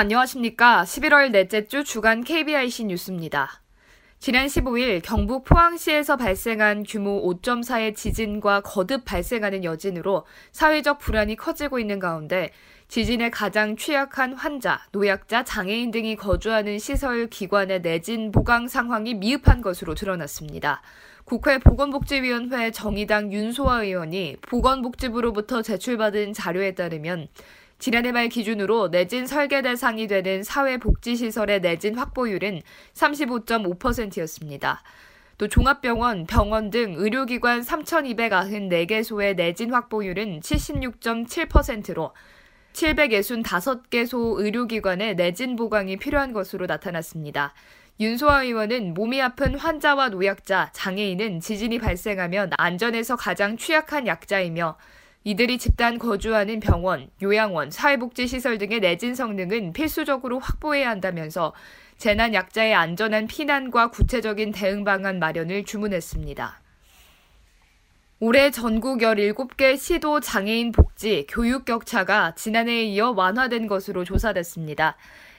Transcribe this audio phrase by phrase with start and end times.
[0.00, 0.84] 안녕하십니까?
[0.84, 3.60] 11월 넷째 주 주간 KBIC 뉴스입니다.
[4.18, 11.98] 지난 15일 경북 포항시에서 발생한 규모 5.4의 지진과 거듭 발생하는 여진으로 사회적 불안이 커지고 있는
[11.98, 12.50] 가운데
[12.88, 19.94] 지진에 가장 취약한 환자, 노약자, 장애인 등이 거주하는 시설 기관의 내진 보강 상황이 미흡한 것으로
[19.94, 20.80] 드러났습니다.
[21.26, 27.28] 국회 보건복지위원회 정의당 윤소아 의원이 보건복지부로부터 제출받은 자료에 따르면
[27.80, 32.60] 지난해 말 기준으로 내진 설계 대상이 되는 사회복지시설의 내진 확보율은
[32.92, 34.82] 35.5%였습니다.
[35.38, 42.12] 또 종합병원, 병원 등 의료기관 3,294개소의 내진 확보율은 76.7%로
[42.74, 47.54] 765개소 의료기관의 내진 보강이 필요한 것으로 나타났습니다.
[47.98, 54.76] 윤소아 의원은 몸이 아픈 환자와 노약자, 장애인은 지진이 발생하면 안전에서 가장 취약한 약자이며
[55.22, 61.52] 이들이 집단 거주하는 병원, 요양원, 사회복지시설 등의 내진 성능은 필수적으로 확보해야 한다면서
[61.98, 66.60] 재난 약자의 안전한 피난과 구체적인 대응 방안 마련을 주문했습니다.
[68.20, 74.96] 올해 전국 17개 시도 장애인 복지, 교육 격차가 지난해에 이어 완화된 것으로 조사됐습니다.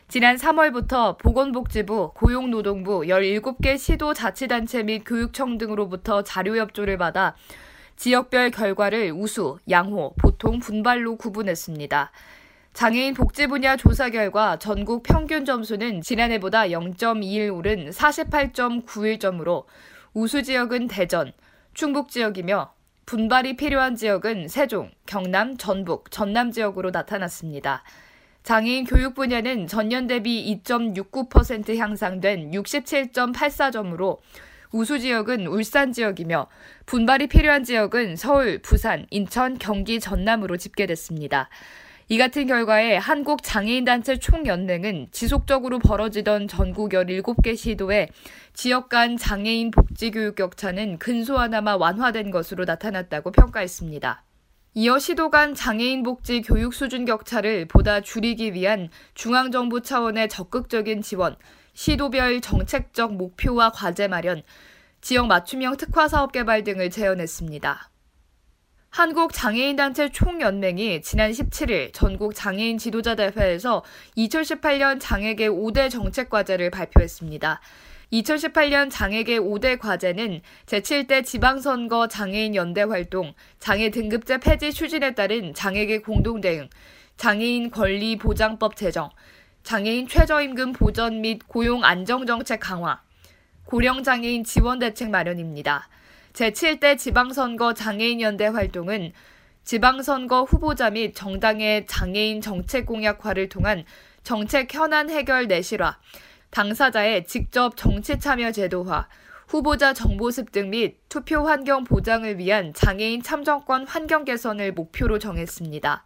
[0.08, 7.36] 지난 3월부터 보건복지부, 고용노동부 17개 시도 자치단체 및 교육청 등으로부터 자료 협조를 받아
[8.02, 12.12] 지역별 결과를 우수, 양호, 보통, 분발로 구분했습니다.
[12.74, 19.66] 장애인 복지 분야 조사 결과 전국 평균 점수는 지난해보다 0.21 오른 48.91점으로
[20.16, 21.32] 우수 지역은 대전,
[21.76, 22.74] 충북 지역이며
[23.06, 27.84] 분발이 필요한 지역은 세종, 경남, 전북, 전남 지역으로 나타났습니다.
[28.42, 34.18] 장애인 교육 분야는 전년 대비 2.69% 향상된 67.84점으로
[34.72, 36.48] 우수 지역은 울산 지역이며
[36.86, 41.50] 분발이 필요한 지역은 서울, 부산, 인천, 경기, 전남으로 집계됐습니다.
[42.08, 48.10] 이 같은 결과에 한국장애인단체 총연맹은 지속적으로 벌어지던 전국 17개 시도에
[48.54, 54.24] 지역 간 장애인 복지교육 격차는 근소하나마 완화된 것으로 나타났다고 평가했습니다.
[54.74, 61.36] 이어 시도 간 장애인 복지 교육 수준 격차를 보다 줄이기 위한 중앙정부 차원의 적극적인 지원,
[61.74, 64.44] 시도별 정책적 목표와 과제 마련,
[65.02, 67.90] 지역 맞춤형 특화 사업 개발 등을 제언했습니다.
[68.92, 73.84] 한국장애인단체 총연맹이 지난 17일 전국 장애인 지도자 대회에서
[74.18, 77.62] 2018년 장애계 5대 정책 과제를 발표했습니다.
[78.12, 86.00] 2018년 장애계 5대 과제는 제7대 지방선거 장애인 연대 활동, 장애 등급제 폐지 추진에 따른 장애계
[86.00, 86.70] 공동대응,
[87.16, 89.10] 장애인 권리 보장법 제정,
[89.64, 93.02] 장애인 최저임금 보전 및 고용 안정정책 강화,
[93.66, 95.88] 고령장애인 지원대책 마련입니다.
[96.34, 99.14] 제7대 지방선거 장애인연대 활동은
[99.64, 103.86] 지방선거 후보자 및 정당의 장애인 정책 공약화를 통한
[104.24, 106.00] 정책 현안 해결 내실화,
[106.50, 109.08] 당사자의 직접 정치 참여 제도화,
[109.48, 116.04] 후보자 정보 습득 및 투표 환경 보장을 위한 장애인 참정권 환경 개선을 목표로 정했습니다.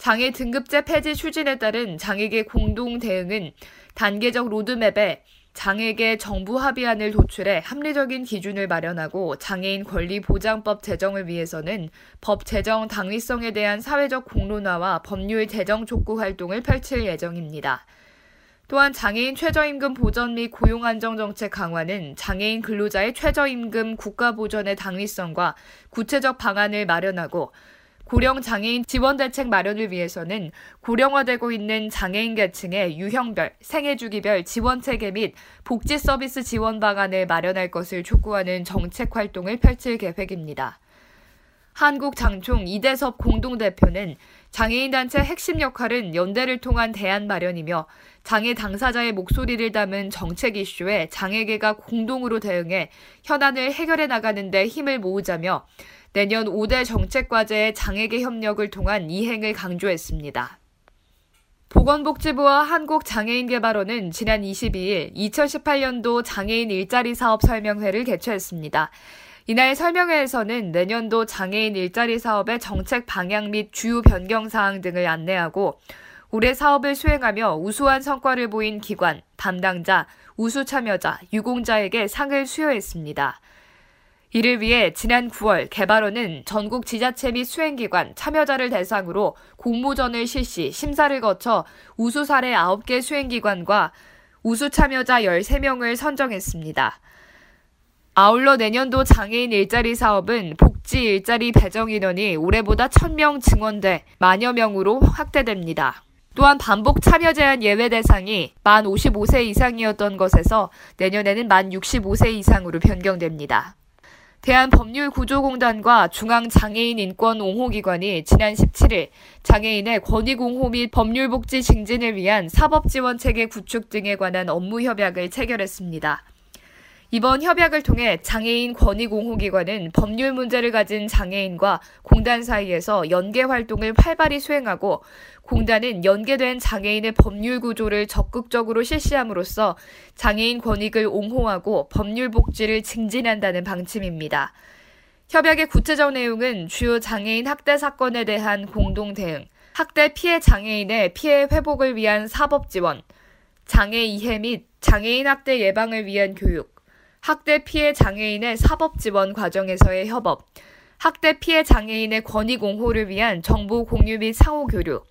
[0.00, 3.52] 장애 등급제 폐지 추진에 따른 장애계 공동 대응은
[3.94, 5.22] 단계적 로드맵에
[5.52, 11.90] 장애계 정부 합의안을 도출해 합리적인 기준을 마련하고 장애인 권리 보장법 제정을 위해서는
[12.22, 17.84] 법 제정 당위성에 대한 사회적 공론화와 법률 제정 촉구 활동을 펼칠 예정입니다.
[18.68, 25.56] 또한 장애인 최저임금 보전 및 고용 안정 정책 강화는 장애인 근로자의 최저임금 국가 보전의 당위성과
[25.90, 27.52] 구체적 방안을 마련하고
[28.10, 35.12] 고령 장애인 지원 대책 마련을 위해서는 고령화되고 있는 장애인 계층의 유형별, 생애 주기별 지원 체계
[35.12, 40.80] 및 복지 서비스 지원 방안을 마련할 것을 촉구하는 정책 활동을 펼칠 계획입니다.
[41.72, 44.16] 한국장총 이대섭 공동대표는
[44.50, 47.86] 장애인 단체 핵심 역할은 연대를 통한 대안 마련이며
[48.24, 52.90] 장애 당사자의 목소리를 담은 정책 이슈에 장애계가 공동으로 대응해
[53.22, 55.64] 현안을 해결해 나가는 데 힘을 모으자며
[56.12, 60.58] 내년 5대 정책과제의 장애계 협력을 통한 이행을 강조했습니다.
[61.68, 68.90] 보건복지부와 한국장애인개발원은 지난 22일 2018년도 장애인 일자리 사업 설명회를 개최했습니다.
[69.46, 75.78] 이날 설명회에서는 내년도 장애인 일자리 사업의 정책 방향 및 주요 변경 사항 등을 안내하고
[76.32, 83.40] 올해 사업을 수행하며 우수한 성과를 보인 기관, 담당자, 우수 참여자, 유공자에게 상을 수여했습니다.
[84.32, 91.64] 이를 위해 지난 9월 개발원은 전국 지자체 및 수행기관, 참여자를 대상으로 공모전을 실시, 심사를 거쳐
[91.96, 93.92] 우수 사례 9개 수행기관과
[94.44, 97.00] 우수 참여자 13명을 선정했습니다.
[98.14, 106.04] 아울러 내년도 장애인 일자리 사업은 복지 일자리 배정 인원이 올해보다 1000명 증원돼 만여 명으로 확대됩니다.
[106.36, 113.74] 또한 반복 참여 제한 예외 대상이 만 55세 이상이었던 것에서 내년에는 만 65세 이상으로 변경됩니다.
[114.42, 119.08] 대한법률구조공단과 중앙장애인인권옹호기관이 지난 17일
[119.42, 126.24] 장애인의 권익옹호 및 법률복지 증진을 위한 사법지원체계 구축 등에 관한 업무 협약을 체결했습니다.
[127.12, 135.02] 이번 협약을 통해 장애인 권익옹호기관은 법률 문제를 가진 장애인과 공단 사이에서 연계 활동을 활발히 수행하고
[135.42, 139.76] 공단은 연계된 장애인의 법률 구조를 적극적으로 실시함으로써
[140.14, 144.52] 장애인 권익을 옹호하고 법률 복지를 증진한다는 방침입니다.
[145.30, 151.96] 협약의 구체적 내용은 주요 장애인 학대 사건에 대한 공동 대응, 학대 피해 장애인의 피해 회복을
[151.96, 153.02] 위한 사법 지원,
[153.66, 156.79] 장애 이해 및 장애인 학대 예방을 위한 교육,
[157.20, 160.46] 학대 피해 장애인의 사법 지원 과정에서의 협업,
[160.96, 165.02] 학대 피해 장애인의 권익 옹호를 위한 정보 공유 및 상호 교류,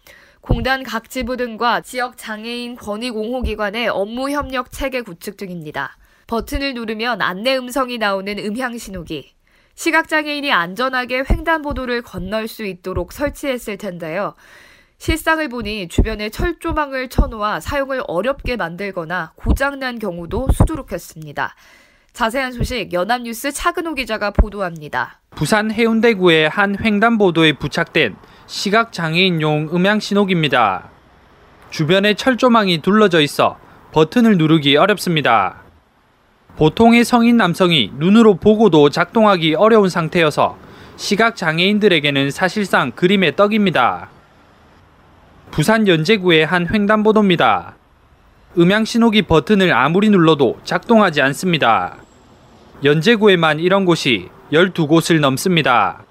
[0.41, 5.97] 공단 각 지부 등과 지역 장애인 권익 옹호 기관의 업무 협력 체계 구축 등입니다.
[6.25, 9.31] 버튼을 누르면 안내 음성이 나오는 음향 신호기.
[9.75, 14.33] 시각장애인이 안전하게 횡단보도를 건널 수 있도록 설치했을 텐데요.
[14.97, 21.55] 실상을 보니 주변에 철조망을 쳐놓아 사용을 어렵게 만들거나 고장난 경우도 수두룩했습니다.
[22.13, 25.19] 자세한 소식 연합뉴스 차근호 기자가 보도합니다.
[25.31, 28.15] 부산 해운대구의 한 횡단보도에 부착된
[28.47, 30.89] 시각장애인용 음향 신호기입니다.
[31.69, 33.57] 주변에 철조망이 둘러져 있어
[33.91, 35.61] 버튼을 누르기 어렵습니다.
[36.57, 40.57] 보통의 성인 남성이 눈으로 보고도 작동하기 어려운 상태여서
[40.97, 44.09] 시각장애인들에게는 사실상 그림의 떡입니다.
[45.51, 47.78] 부산 연제구의 한 횡단보도입니다.
[48.57, 51.97] 음향 신호기 버튼을 아무리 눌러도 작동하지 않습니다.
[52.83, 56.03] 연제구에만 이런 곳이 12곳을 넘습니다.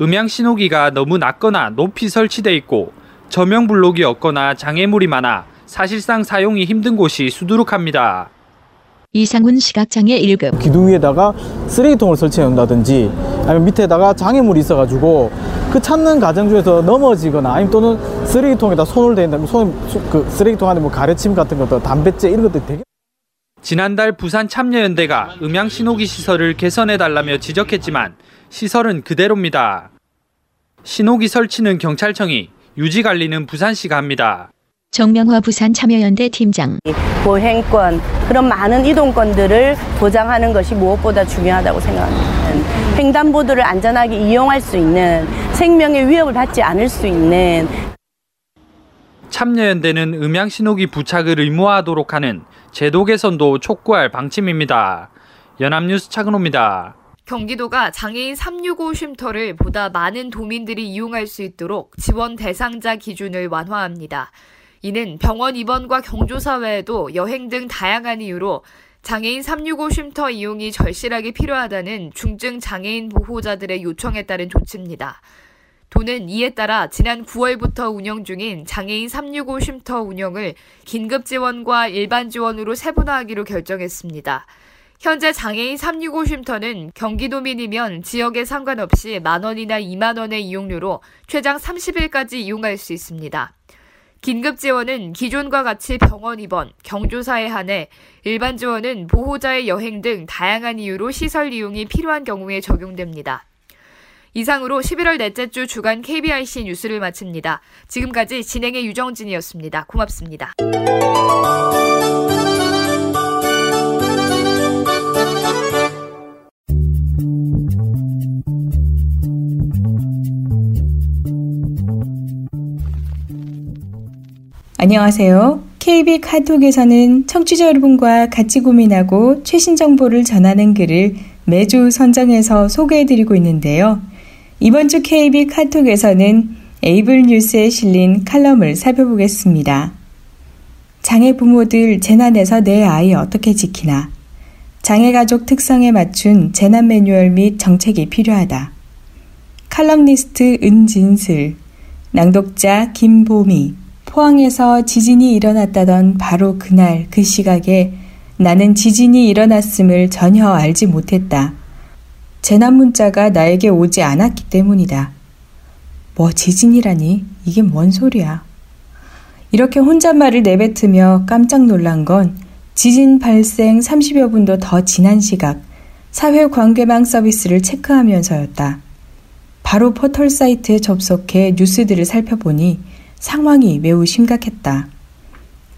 [0.00, 2.92] 음향 신호기가 너무 낮거나 높이 설치돼 있고
[3.28, 8.28] 저명 블록이 없거나 장애물이 많아 사실상 사용이 힘든 곳이 수두룩합니다.
[9.14, 11.34] 이상훈 시각장애 1급 기둥 위에다가
[11.68, 13.10] 쓰레기통을 설치해 놓는다든지
[13.46, 15.30] 아니면 밑에다가 장애물이 있어가지고
[15.70, 19.70] 그 찾는 과정 중에서 넘어지거나 아니면 또는 쓰레기통에다 손을 대는다 손
[20.10, 22.82] 그 쓰레기통 안에 뭐 가래침 같은 것도 담뱃재 이런 것들 되게
[23.60, 28.14] 지난달 부산 참여연대가 음향 신호기 시설을 개선해 달라며 지적했지만
[28.48, 29.90] 시설은 그대로입니다.
[30.84, 32.48] 신호기 설치는 경찰청이
[32.78, 34.50] 유지 관리는 부산시가 합니다.
[34.90, 36.78] 정명화 부산 참여연대 팀장
[37.24, 38.00] 보행권
[38.32, 42.96] 그런 많은 이동권들을 보장하는 것이 무엇보다 중요하다고 생각합니다.
[42.96, 47.68] 횡단보도를 안전하게 이용할 수 있는 생명의 위협을 받지 않을 수 있는
[49.28, 52.40] 참여연대는 음향 신호기 부착을 의무화하도록 하는
[52.70, 55.10] 제도 개선도 촉구할 방침입니다.
[55.60, 56.96] 연합뉴스 차근호입니다.
[57.26, 64.30] 경기도가 장애인 365 쉼터를 보다 많은 도민들이 이용할 수 있도록 지원 대상자 기준을 완화합니다.
[64.82, 68.64] 이는 병원 입원과 경조사 외에도 여행 등 다양한 이유로
[69.02, 75.20] 장애인 365 쉼터 이용이 절실하게 필요하다는 중증 장애인 보호자들의 요청에 따른 조치입니다.
[75.90, 82.74] 도는 이에 따라 지난 9월부터 운영 중인 장애인 365 쉼터 운영을 긴급 지원과 일반 지원으로
[82.74, 84.46] 세분화하기로 결정했습니다.
[84.98, 92.78] 현재 장애인 365 쉼터는 경기도민이면 지역에 상관없이 만 원이나 2만 원의 이용료로 최장 30일까지 이용할
[92.78, 93.54] 수 있습니다.
[94.22, 97.88] 긴급 지원은 기존과 같이 병원 입원, 경조사에 한해
[98.22, 103.44] 일반 지원은 보호자의 여행 등 다양한 이유로 시설 이용이 필요한 경우에 적용됩니다.
[104.34, 107.60] 이상으로 11월 넷째 주 주간 KBRC 뉴스를 마칩니다.
[107.88, 109.86] 지금까지 진행의 유정진이었습니다.
[109.88, 110.52] 고맙습니다.
[124.82, 125.62] 안녕하세요.
[125.78, 134.02] KB 카톡에서는 청취자 여러분과 같이 고민하고 최신 정보를 전하는 글을 매주 선정해서 소개해드리고 있는데요.
[134.58, 139.92] 이번 주 KB 카톡에서는 에이블 뉴스에 실린 칼럼을 살펴보겠습니다.
[141.00, 144.10] 장애 부모들 재난에서 내 아이 어떻게 지키나.
[144.82, 148.72] 장애 가족 특성에 맞춘 재난 매뉴얼 및 정책이 필요하다.
[149.68, 151.54] 칼럼니스트 은진슬,
[152.10, 153.74] 낭독자 김보미,
[154.12, 157.94] 포항에서 지진이 일어났다던 바로 그날 그 시각에
[158.36, 161.54] 나는 지진이 일어났음을 전혀 알지 못했다.
[162.42, 165.12] 재난 문자가 나에게 오지 않았기 때문이다.
[166.14, 167.24] 뭐 지진이라니?
[167.46, 168.44] 이게 뭔 소리야?
[169.50, 172.36] 이렇게 혼잣말을 내뱉으며 깜짝 놀란 건
[172.74, 175.58] 지진 발생 30여 분도 더 지난 시각
[176.10, 178.78] 사회 관계망 서비스를 체크하면서였다.
[179.62, 182.91] 바로 포털 사이트에 접속해 뉴스들을 살펴보니
[183.22, 184.88] 상황이 매우 심각했다.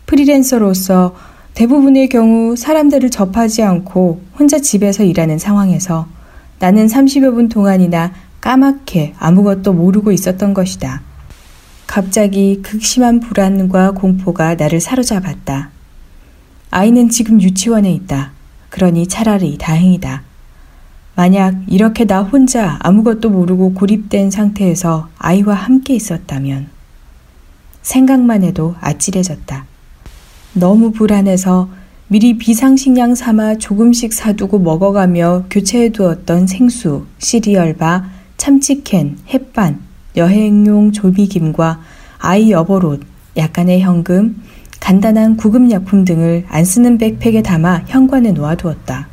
[0.06, 1.14] 프리랜서로서
[1.52, 6.06] 대부분의 경우 사람들을 접하지 않고 혼자 집에서 일하는 상황에서
[6.58, 11.02] 나는 30여 분 동안이나 까맣게 아무것도 모르고 있었던 것이다.
[11.86, 15.68] 갑자기 극심한 불안과 공포가 나를 사로잡았다.
[16.70, 18.32] 아이는 지금 유치원에 있다.
[18.70, 20.22] 그러니 차라리 다행이다.
[21.14, 26.73] 만약 이렇게 나 혼자 아무것도 모르고 고립된 상태에서 아이와 함께 있었다면
[27.84, 29.66] 생각만 해도 아찔해졌다.
[30.54, 31.68] 너무 불안해서
[32.08, 38.04] 미리 비상식량 삼아 조금씩 사두고 먹어가며 교체해 두었던 생수, 시리얼바,
[38.36, 39.80] 참치캔, 햇반,
[40.16, 41.80] 여행용 조미김과
[42.18, 43.00] 아이 여벌옷,
[43.36, 44.42] 약간의 현금,
[44.80, 49.08] 간단한 구급약품 등을 안 쓰는 백팩에 담아 현관에 놓아두었다.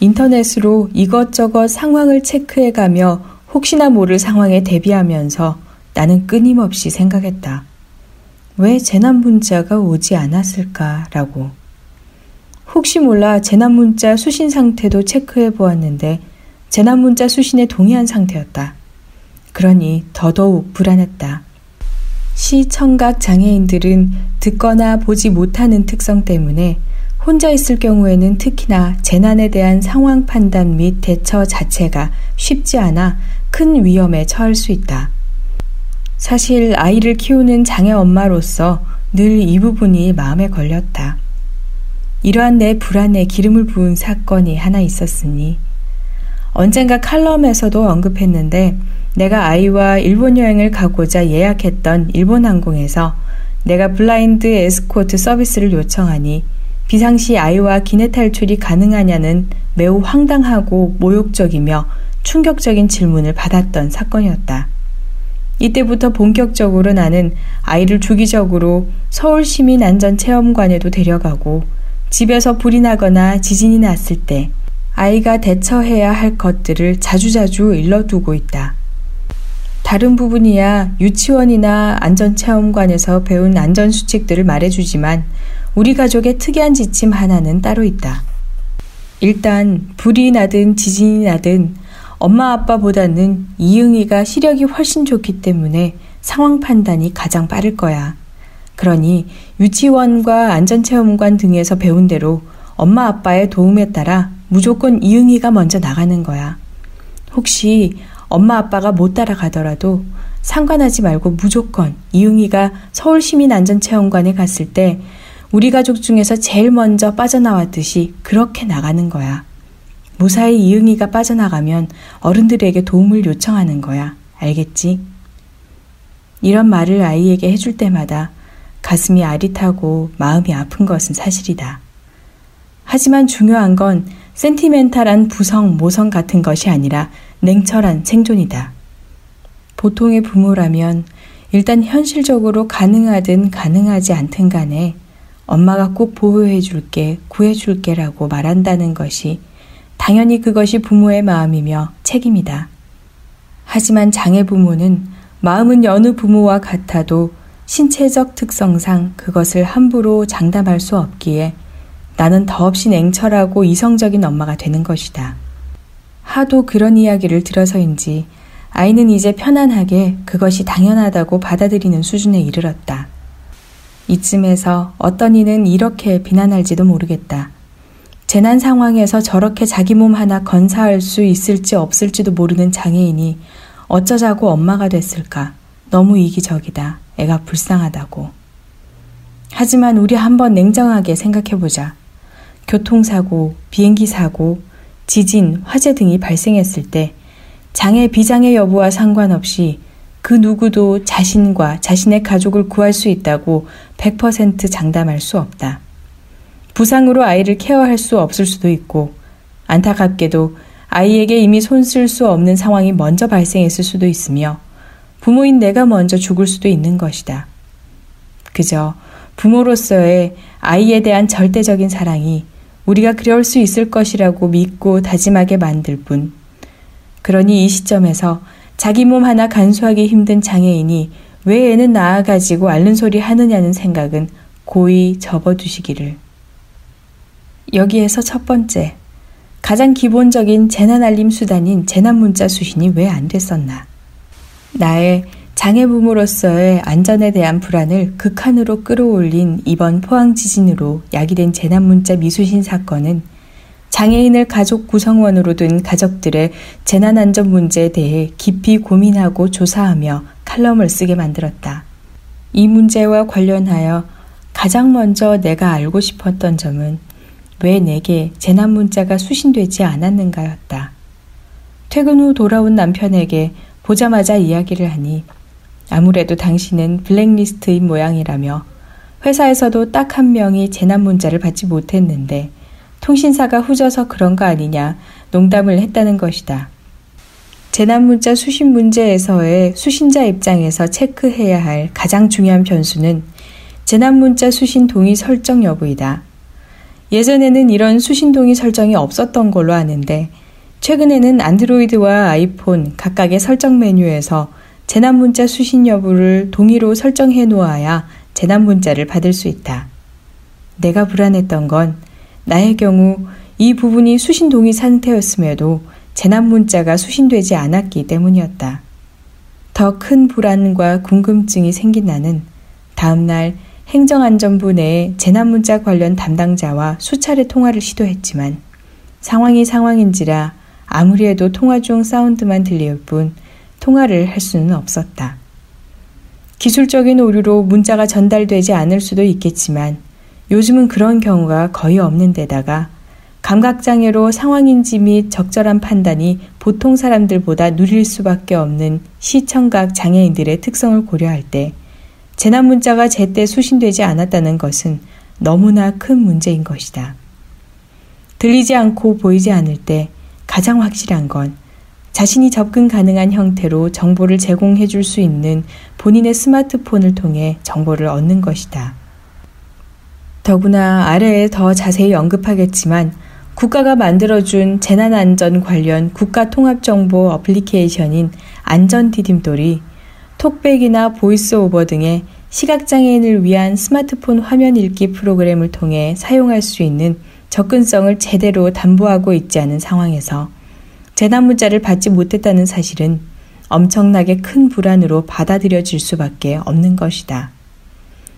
[0.00, 5.58] 인터넷으로 이것저것 상황을 체크해가며 혹시나 모를 상황에 대비하면서
[5.94, 7.69] 나는 끊임없이 생각했다.
[8.56, 11.50] 왜 재난 문자가 오지 않았을까라고.
[12.74, 16.20] 혹시 몰라 재난 문자 수신 상태도 체크해 보았는데
[16.68, 18.74] 재난 문자 수신에 동의한 상태였다.
[19.52, 21.42] 그러니 더더욱 불안했다.
[22.34, 26.78] 시 청각 장애인들은 듣거나 보지 못하는 특성 때문에
[27.26, 33.18] 혼자 있을 경우에는 특히나 재난에 대한 상황 판단 및 대처 자체가 쉽지 않아
[33.50, 35.10] 큰 위험에 처할 수 있다.
[36.20, 38.84] 사실 아이를 키우는 장애 엄마로서
[39.14, 41.16] 늘 이 부분이 마음에 걸렸다.
[42.22, 45.56] 이러한 내 불안에 기름을 부은 사건이 하나 있었으니
[46.52, 48.76] 언젠가 칼럼에서도 언급했는데
[49.16, 53.14] 내가 아이와 일본 여행을 가고자 예약했던 일본 항공에서
[53.64, 56.44] 내가 블라인드 에스코트 서비스를 요청하니
[56.86, 61.86] 비상시 아이와 기내 탈출이 가능하냐는 매우 황당하고 모욕적이며
[62.24, 64.68] 충격적인 질문을 받았던 사건이었다.
[65.60, 71.62] 이때부터 본격적으로 나는 아이를 주기적으로 서울시민안전체험관에도 데려가고
[72.08, 74.50] 집에서 불이 나거나 지진이 났을 때
[74.94, 78.74] 아이가 대처해야 할 것들을 자주자주 일러두고 있다.
[79.82, 85.24] 다른 부분이야 유치원이나 안전체험관에서 배운 안전수칙들을 말해주지만
[85.74, 88.22] 우리 가족의 특이한 지침 하나는 따로 있다.
[89.20, 91.74] 일단 불이 나든 지진이 나든
[92.20, 98.14] 엄마 아빠보다는 이응이가 시력이 훨씬 좋기 때문에 상황 판단이 가장 빠를 거야.
[98.76, 99.26] 그러니
[99.58, 102.42] 유치원과 안전체험관 등에서 배운 대로
[102.76, 106.58] 엄마 아빠의 도움에 따라 무조건 이응이가 먼저 나가는 거야.
[107.32, 107.96] 혹시
[108.28, 110.04] 엄마 아빠가 못 따라가더라도
[110.42, 115.00] 상관하지 말고 무조건 이응이가 서울시민안전체험관에 갔을 때
[115.52, 119.48] 우리 가족 중에서 제일 먼저 빠져나왔듯이 그렇게 나가는 거야.
[120.20, 121.88] 무사히 이응이가 빠져나가면
[122.20, 124.16] 어른들에게 도움을 요청하는 거야.
[124.38, 125.00] 알겠지?
[126.42, 128.30] 이런 말을 아이에게 해줄 때마다
[128.82, 131.80] 가슴이 아릿하고 마음이 아픈 것은 사실이다.
[132.84, 137.10] 하지만 중요한 건 센티멘탈한 부성, 모성 같은 것이 아니라
[137.40, 138.72] 냉철한 생존이다.
[139.78, 141.06] 보통의 부모라면
[141.52, 144.96] 일단 현실적으로 가능하든 가능하지 않든 간에
[145.46, 149.40] 엄마가 꼭 보호해 줄게, 구해 줄게라고 말한다는 것이
[150.00, 152.68] 당연히 그것이 부모의 마음이며 책임이다.
[153.66, 155.06] 하지만 장애 부모는
[155.40, 157.32] 마음은 여느 부모와 같아도
[157.66, 161.52] 신체적 특성상 그것을 함부로 장담할 수 없기에
[162.16, 165.36] 나는 더없이 냉철하고 이성적인 엄마가 되는 것이다.
[166.22, 168.24] 하도 그런 이야기를 들어서인지
[168.70, 173.06] 아이는 이제 편안하게 그것이 당연하다고 받아들이는 수준에 이르렀다.
[174.08, 177.50] 이쯤에서 어떤 이는 이렇게 비난할지도 모르겠다.
[178.30, 183.36] 재난 상황에서 저렇게 자기 몸 하나 건사할 수 있을지 없을지도 모르는 장애인이
[183.88, 185.54] 어쩌자고 엄마가 됐을까?
[185.90, 187.00] 너무 이기적이다.
[187.16, 188.30] 애가 불쌍하다고.
[189.50, 191.96] 하지만 우리 한번 냉정하게 생각해보자.
[192.68, 194.60] 교통사고, 비행기 사고,
[195.08, 197.14] 지진, 화재 등이 발생했을 때
[197.72, 199.80] 장애, 비장애 여부와 상관없이
[200.20, 205.80] 그 누구도 자신과 자신의 가족을 구할 수 있다고 100% 장담할 수 없다.
[206.74, 209.12] 부상으로 아이를 케어할 수 없을 수도 있고,
[209.66, 210.56] 안타깝게도
[210.88, 214.58] 아이에게 이미 손 쓸 수 없는 상황이 먼저 발생했을 수도 있으며,
[215.20, 217.46] 부모인 내가 먼저 죽을 수도 있는 것이다.
[218.52, 218.94] 그저
[219.36, 222.44] 부모로서의 아이에 대한 절대적인 사랑이
[222.86, 226.32] 우리가 그럴 수 있을 것이라고 믿고 다짐하게 만들 뿐.
[227.22, 228.40] 그러니 이 시점에서
[228.76, 231.10] 자기 몸 하나 간수하기 힘든 장애인이
[231.44, 234.28] 왜 애는 낳아가지고 앓는 소리 하느냐는 생각은
[234.64, 236.16] 고이 접어두시기를.
[237.72, 238.94] 여기에서 첫 번째,
[239.62, 243.86] 가장 기본적인 재난 알림 수단인 재난 문자 수신이 왜 안 됐었나?
[244.72, 245.24] 나의
[245.54, 253.22] 장애 부모로서의 안전에 대한 불안을 극한으로 끌어올린 이번 포항 지진으로 야기된 재난 문자 미수신 사건은
[253.90, 256.52] 장애인을 가족 구성원으로 둔 가족들의
[256.84, 261.84] 재난 안전 문제에 대해 깊이 고민하고 조사하며 칼럼을 쓰게 만들었다.
[262.52, 264.04] 이 문제와 관련하여
[264.54, 266.98] 가장 먼저 내가 알고 싶었던 점은
[267.62, 270.92] 왜 내게 재난 문자가 수신되지 않았는가였다.
[271.88, 273.52] 퇴근 후 돌아온 남편에게
[273.82, 275.24] 보자마자 이야기를 하니
[275.90, 278.64] 아무래도 당신은 블랙리스트인 모양이라며
[279.26, 282.50] 회사에서도 딱 한 명이 재난 문자를 받지 못했는데
[283.00, 284.96] 통신사가 후져서 그런 거 아니냐
[285.30, 286.68] 농담을 했다는 것이다.
[287.72, 293.22] 재난 문자 수신 문제에서의 수신자 입장에서 체크해야 할 가장 중요한 변수는
[293.84, 296.22] 재난 문자 수신 동의 설정 여부이다.
[297.12, 300.30] 예전에는 이런 수신 동의 설정이 없었던 걸로 아는데
[300.80, 304.52] 최근에는 안드로이드와 아이폰 각각의 설정 메뉴에서
[304.86, 309.88] 재난 문자 수신 여부를 동의로 설정해 놓아야 재난 문자를 받을 수 있다.
[310.76, 311.96] 내가 불안했던 건
[312.44, 313.18] 나의 경우
[313.58, 315.82] 이 부분이 수신 동의 상태였음에도
[316.14, 318.80] 재난 문자가 수신되지 않았기 때문이었다.
[319.74, 322.42] 더 큰 불안과 궁금증이 생긴 나는
[322.94, 323.54] 다음날
[323.90, 328.58] 행정안전부 내에 재난 문자 관련 담당자와 수차례 통화를 시도했지만
[329.20, 330.54] 상황이 상황인지라
[330.86, 333.34] 아무리 해도 통화 중 사운드만 들릴 뿐
[333.80, 335.38] 통화를 할 수는 없었다.
[336.60, 339.96] 기술적인 오류로 문자가 전달되지 않을 수도 있겠지만
[340.52, 342.90] 요즘은 그런 경우가 거의 없는 데다가
[343.42, 351.72] 감각장애로 상황인지 및 적절한 판단이 보통 사람들보다 누릴 수밖에 없는 시청각 장애인들의 특성을 고려할 때
[352.40, 355.00] 재난 문자가 제때 수신되지 않았다는 것은
[355.40, 357.14] 너무나 큰 문제인 것이다.
[358.38, 360.08] 들리지 않고 보이지 않을 때
[360.46, 361.54] 가장 확실한 건
[362.12, 365.64] 자신이 접근 가능한 형태로 정보를 제공해 줄 수 있는
[365.98, 368.94] 본인의 스마트폰을 통해 정보를 얻는 것이다.
[370.42, 373.12] 더구나 아래에 더 자세히 언급하겠지만
[373.54, 378.30] 국가가 만들어준 재난안전 관련 국가통합정보 어플리케이션인
[378.62, 379.89] 안전디딤돌이
[380.40, 387.18] 톡백이나 보이스오버 등의 시각장애인을 위한 스마트폰 화면 읽기 프로그램을 통해 사용할 수 있는
[387.50, 390.48] 접근성을 제대로 담보하고 있지 않은 상황에서
[391.14, 393.20] 재난 문자를 받지 못했다는 사실은
[393.68, 397.50] 엄청나게 큰 불안으로 받아들여질 수밖에 없는 것이다.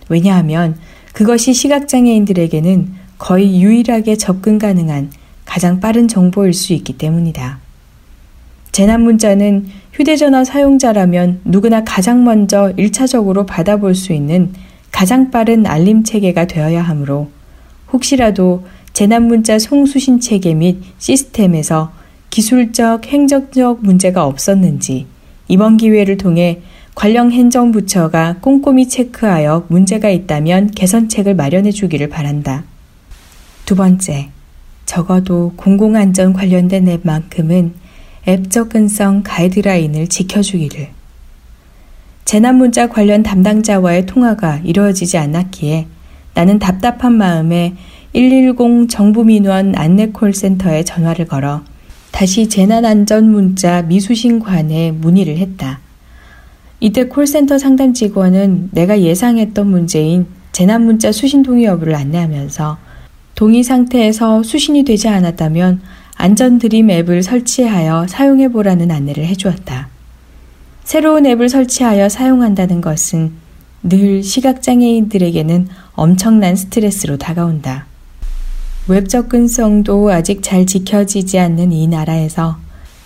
[0.09, 0.75] 왜냐하면
[1.13, 5.09] 그것이 시각장애인들에게는 거의 유일하게 접근 가능한
[5.45, 7.59] 가장 빠른 정보일 수 있기 때문이다.
[8.73, 14.51] 재난 문자는 휴대전화 사용자라면 누구나 가장 먼저 1차적으로 받아볼 수 있는
[14.91, 17.29] 가장 빠른 알림 체계가 되어야 하므로
[17.93, 21.93] 혹시라도 재난 문자 송수신 체계 및 시스템에서
[22.31, 25.05] 기술적, 행정적 문제가 없었는지
[25.47, 26.61] 이번 기회를 통해
[26.95, 32.63] 관련 행정부처가 꼼꼼히 체크하여 문제가 있다면 개선책을 마련해 주기를 바란다.
[33.65, 34.29] 두 번째,
[34.87, 37.82] 적어도 공공안전 관련된 앱만큼은
[38.25, 40.89] 앱 접근성 가이드라인을 지켜주기를.
[42.23, 45.87] 재난 문자 관련 담당자와의 통화가 이루어지지 않았기에
[46.33, 47.75] 나는 답답한 마음에
[48.13, 51.63] 110 정부민원 안내콜센터에 전화를 걸어
[52.11, 55.79] 다시 재난안전 문자 미수신관에 문의를 했다.
[56.79, 62.77] 이때 콜센터 상담 직원은 내가 예상했던 문제인 재난 문자 수신 동의 여부를 안내하면서
[63.35, 65.81] 동의 상태에서 수신이 되지 않았다면
[66.15, 69.89] 안전 드림 앱을 설치하여 사용해 보라는 안내를 해주었다.
[70.83, 73.31] 새로운 앱을 설치하여 사용한다는 것은
[73.83, 77.85] 늘 시각장애인들에게는 엄청난 스트레스로 다가온다.
[78.87, 82.57] 웹 접근성도 아직 잘 지켜지지 않는 이 나라에서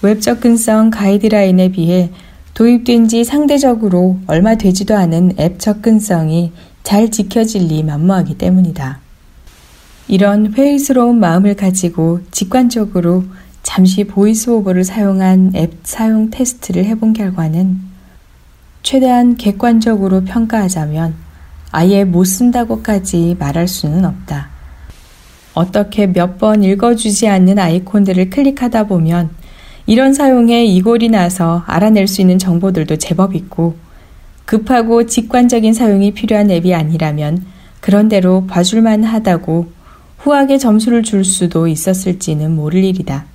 [0.01, 2.11] 웹 접근성 가이드라인에 비해
[2.53, 6.51] 도입된 지 상대적으로 얼마 되지도 않은 앱 접근성이
[6.83, 9.06] 잘 지켜질 리 만무하기 때문이다.
[10.07, 13.25] 이런 회의스러운 마음을 가지고 직관적으로
[13.61, 17.77] 잠시 보이스오버를 사용한 앱 사용 테스트를 해본 결과는
[18.83, 21.13] 최대한 객관적으로 평가하자면
[21.71, 24.47] 아예 못 쓴다고까지 말할 수는 없다.
[25.53, 29.29] 어떻게 몇 번 읽어주지 않는 아이콘들을 클릭하다 보면
[29.87, 33.75] 이런 사용에 이골이 나서 알아낼 수 있는 정보들도 제법 있고
[34.45, 37.43] 급하고 직관적인 사용이 필요한 앱이 아니라면
[37.81, 39.76] 그런대로 봐줄만 하다고
[40.27, 43.25] 후하게 점수를 줄 수도 있었을지는 모를 일이다.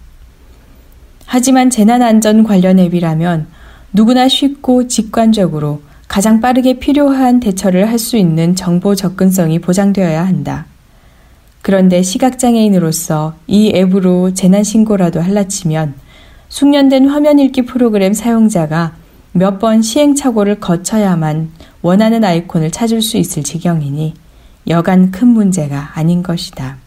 [1.25, 3.47] 하지만 재난안전 관련 앱이라면
[3.95, 10.67] 누구나 쉽고 직관적으로 가장 빠르게 필요한 대처를 할 수 있는 정보 접근성이 보장되어야 한다.
[11.63, 15.95] 그런데 시각장애인으로서 이 앱으로 재난신고라도 할라치면
[16.51, 18.93] 숙련된 화면 읽기 프로그램 사용자가
[19.33, 24.13] 몇 번 시행착오를 거쳐야만 원하는 아이콘을 찾을 수 있을 지경이니
[24.69, 26.82] 여간 큰 문제가 아닌 것이다.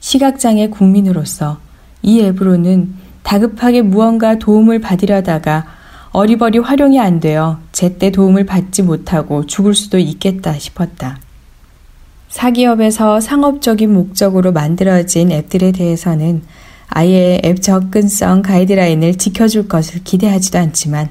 [0.00, 1.58] 시각장애 국민으로서
[2.02, 5.66] 이 앱으로는 다급하게 무언가 도움을 받으려다가
[6.12, 11.18] 어리버리 활용이 안 되어 제때 도움을 받지 못하고 죽을 수도 있겠다 싶었다.
[12.28, 16.42] 사기업에서 상업적인 목적으로 만들어진 앱들에 대해서는
[16.88, 21.08] 아예 앱 접근성 가이드라인을 지켜줄 것을 기대하지도 않지만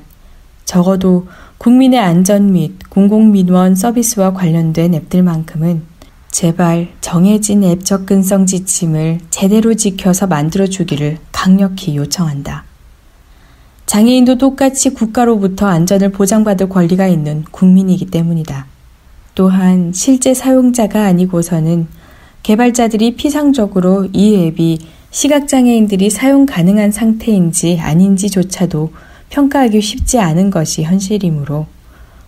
[0.66, 5.84] 적어도 국민의 안전 및 공공민원 서비스와 관련된 앱들만큼은
[6.32, 12.66] 제발 정해진 앱 접근성 지침을 제대로 지켜서 만들어주기를 강력히 요청한다.
[13.86, 18.68] 장애인도 똑같이 국가로부터 안전을 보장받을 권리가 있는 국민이기 때문이다.
[19.34, 21.88] 또한 실제 사용자가 아니고서는
[22.44, 24.80] 개발자들이 피상적으로 이 앱이
[25.12, 28.94] 시각장애인들이 사용 가능한 상태인지 아닌지조차도
[29.30, 31.66] 평가하기 쉽지 않은 것이 현실이므로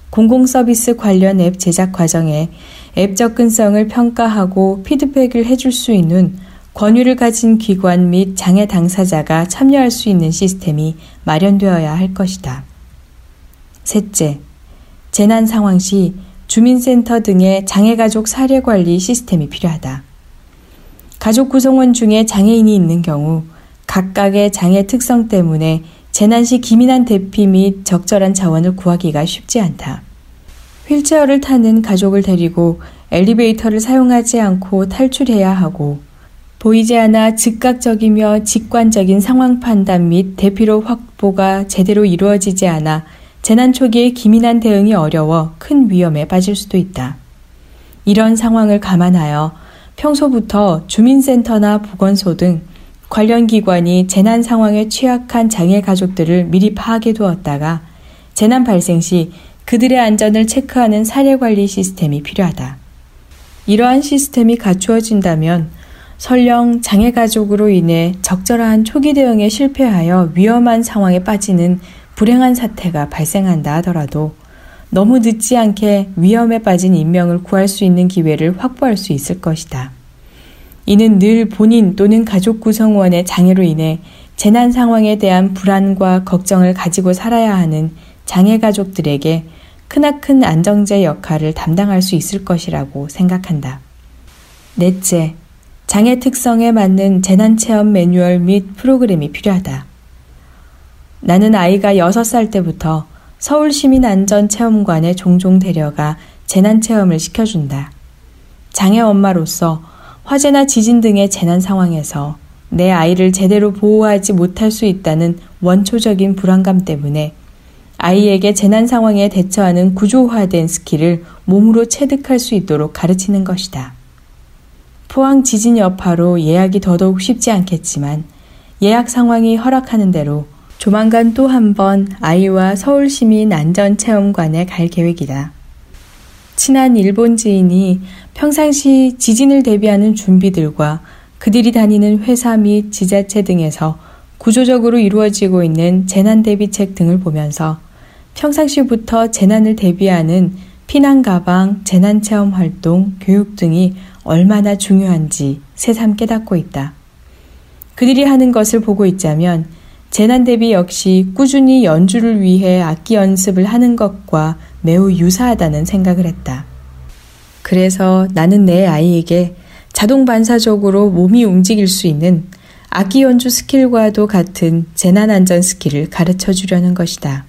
[0.10, 2.50] 공공서비스 관련 앱 제작 과정에
[2.98, 6.38] 앱 접근성을 평가하고 피드백을 해줄 수 있는
[6.74, 12.64] 권유를 가진 기관 및 장애 당사자가 참여할 수 있는 시스템이 마련되어야 할 것이다.
[13.84, 14.40] 셋째,
[15.12, 16.14] 재난 상황 시
[16.48, 20.04] 주민센터 등의 장애가족 사례관리 시스템이 필요하다.
[21.20, 23.44] 가족 구성원 중에 장애인이 있는 경우
[23.88, 30.02] 각각의 장애 특성 때문에 재난 시 기민한 대피 및 적절한 자원을 구하기가 쉽지 않다.
[30.88, 36.00] 휠체어를 타는 가족을 데리고 엘리베이터를 사용하지 않고 탈출해야 하고
[36.60, 43.04] 보이지 않아 즉각적이며 직관적인 상황 판단 및 대피로 확보가 제대로 이루어지지 않아
[43.42, 47.18] 재난 초기에 기민한 대응이 어려워 큰 위험에 빠질 수도 있다.
[48.06, 49.54] 이런 상황을 감안하여
[49.96, 52.62] 평소부터 주민센터나 보건소 등
[53.10, 57.82] 관련 기관이 재난 상황에 취약한 장애 가족들을 미리 파악해 두었다가
[58.36, 59.32] 재난 발생 시
[59.66, 62.78] 그들의 안전을 체크하는 사례 관리 시스템이 필요하다.
[63.68, 65.70] 이러한 시스템이 갖추어진다면
[66.18, 71.80] 설령 장애 가족으로 인해 적절한 초기 대응에 실패하여 위험한 상황에 빠지는
[72.16, 74.36] 불행한 사태가 발생한다 하더라도
[74.90, 79.92] 너무 늦지 않게 위험에 빠진 인명을 구할 수 있는 기회를 확보할 수 있을 것이다.
[80.86, 84.00] 이는 늘 본인 또는 가족 구성원의 장애로 인해
[84.36, 87.92] 재난 상황에 대한 불안과 걱정을 가지고 살아야 하는
[88.32, 89.44] 장애 가족들에게
[89.90, 93.82] 크나큰 안정제 역할을 담당할 수 있을 것이라고 생각한다.
[94.76, 95.36] 넷째,
[95.86, 99.84] 장애 특성에 맞는 재난 체험 매뉴얼 및 프로그램이 필요하다.
[101.20, 103.06] 나는 아이가 6살 때부터
[103.40, 107.92] 서울시민안전체험관에 종종 데려가 재난체험을 시켜준다.
[108.72, 109.84] 장애 엄마로서
[110.24, 112.38] 화재나 지진 등의 재난 상황에서
[112.70, 117.34] 내 아이를 제대로 보호하지 못할 수 있다는 원초적인 불안감 때문에
[118.04, 123.94] 아이에게 재난 상황에 대처하는 구조화된 스킬을 몸으로 체득할 수 있도록 가르치는 것이다.
[125.08, 128.24] 포항 지진 여파로 예약이 더더욱 쉽지 않겠지만
[128.82, 130.48] 예약 상황이 허락하는 대로
[130.80, 135.52] 조만간 또 한 번 아이와 서울시민 안전체험관에 갈 계획이다.
[136.56, 138.02] 친한 일본 지인이
[138.34, 141.02] 평상시 지진을 대비하는 준비들과
[141.38, 144.00] 그들이 다니는 회사 및 지자체 등에서
[144.40, 147.78] 구조적으로 이루어지고 있는 재난 대비책 등을 보면서
[148.36, 150.54] 평상시부터 재난을 대비하는
[150.88, 156.94] 피난 가방, 재난 체험 활동, 교육 등이 얼마나 중요한지 새삼 깨닫고 있다.
[157.96, 159.66] 그들이 하는 것을 보고 있자면
[160.10, 166.66] 재난 대비 역시 꾸준히 연주를 위해 악기 연습을 하는 것과 매우 유사하다는 생각을 했다.
[167.62, 169.56] 그래서 나는 내 아이에게
[169.94, 172.44] 자동 반사적으로 몸이 움직일 수 있는
[172.90, 177.46] 악기 연주 스킬과도 같은 재난 안전 스킬을 가르쳐 주려는 것이다.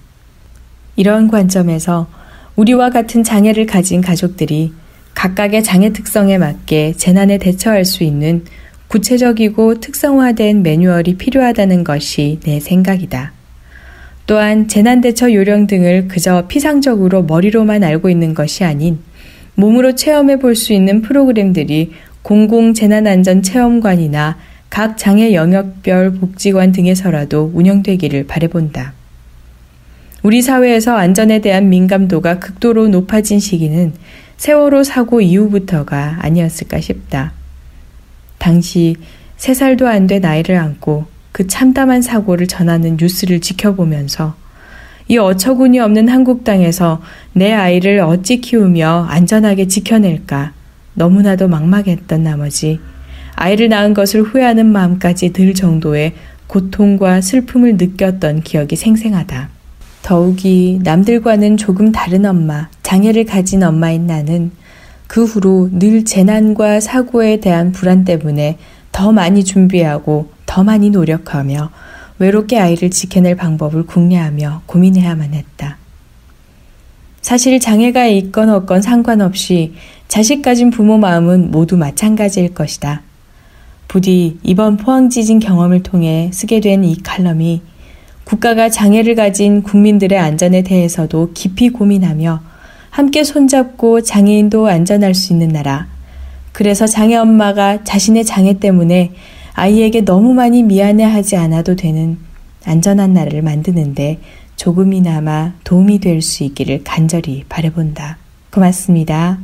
[0.95, 2.07] 이런 관점에서
[2.55, 4.73] 우리와 같은 장애를 가진 가족들이
[5.15, 8.43] 각각의 장애 특성에 맞게 재난에 대처할 수 있는
[8.87, 13.31] 구체적이고 특성화된 매뉴얼이 필요하다는 것이 내 생각이다.
[14.25, 18.99] 또한 재난대처 요령 등을 그저 피상적으로 머리로만 알고 있는 것이 아닌
[19.55, 24.37] 몸으로 체험해 볼 수 있는 프로그램들이 공공재난안전체험관이나
[24.69, 28.93] 각 장애 영역별 복지관 등에서라도 운영되기를 바래본다.
[30.23, 33.91] 우리 사회에서 안전에 대한 민감도가 극도로 높아진 시기는
[34.37, 37.33] 세월호 사고 이후부터가 아니었을까 싶다.
[38.37, 38.95] 당시
[39.37, 44.35] 3살도 안 된 아이를 안고 그 참담한 사고를 전하는 뉴스를 지켜보면서
[45.09, 47.01] 이 어처구니 없는 한국 땅에서
[47.33, 50.53] 내 아이를 어찌 키우며 안전하게 지켜낼까
[50.93, 52.79] 너무나도 막막했던 나머지
[53.35, 56.13] 아이를 낳은 것을 후회하는 마음까지 들 정도의
[56.47, 59.49] 고통과 슬픔을 느꼈던 기억이 생생하다.
[60.03, 64.51] 더욱이 남들과는 조금 다른 엄마, 장애를 가진 엄마인 나는
[65.07, 68.57] 그 후로 늘 재난과 사고에 대한 불안 때문에
[68.91, 71.71] 더 많이 준비하고 더 많이 노력하며
[72.19, 75.77] 외롭게 아이를 지켜낼 방법을 궁리하며 고민해야만 했다.
[77.21, 79.73] 사실 장애가 있건 없건 상관없이
[80.09, 83.01] 자식 가진 부모 마음은 모두 마찬가지일 것이다.
[83.87, 87.61] 부디 이번 포항 지진 경험을 통해 쓰게 된 이 칼럼이
[88.23, 92.41] 국가가 장애를 가진 국민들의 안전에 대해서도 깊이 고민하며
[92.89, 95.87] 함께 손잡고 장애인도 안전할 수 있는 나라.
[96.51, 99.11] 그래서 장애 엄마가 자신의 장애 때문에
[99.53, 102.17] 아이에게 너무 많이 미안해하지 않아도 되는
[102.65, 104.19] 안전한 나라를 만드는데
[104.55, 108.17] 조금이나마 도움이 될 수 있기를 간절히 바래본다.
[108.51, 109.39] 고맙습니다.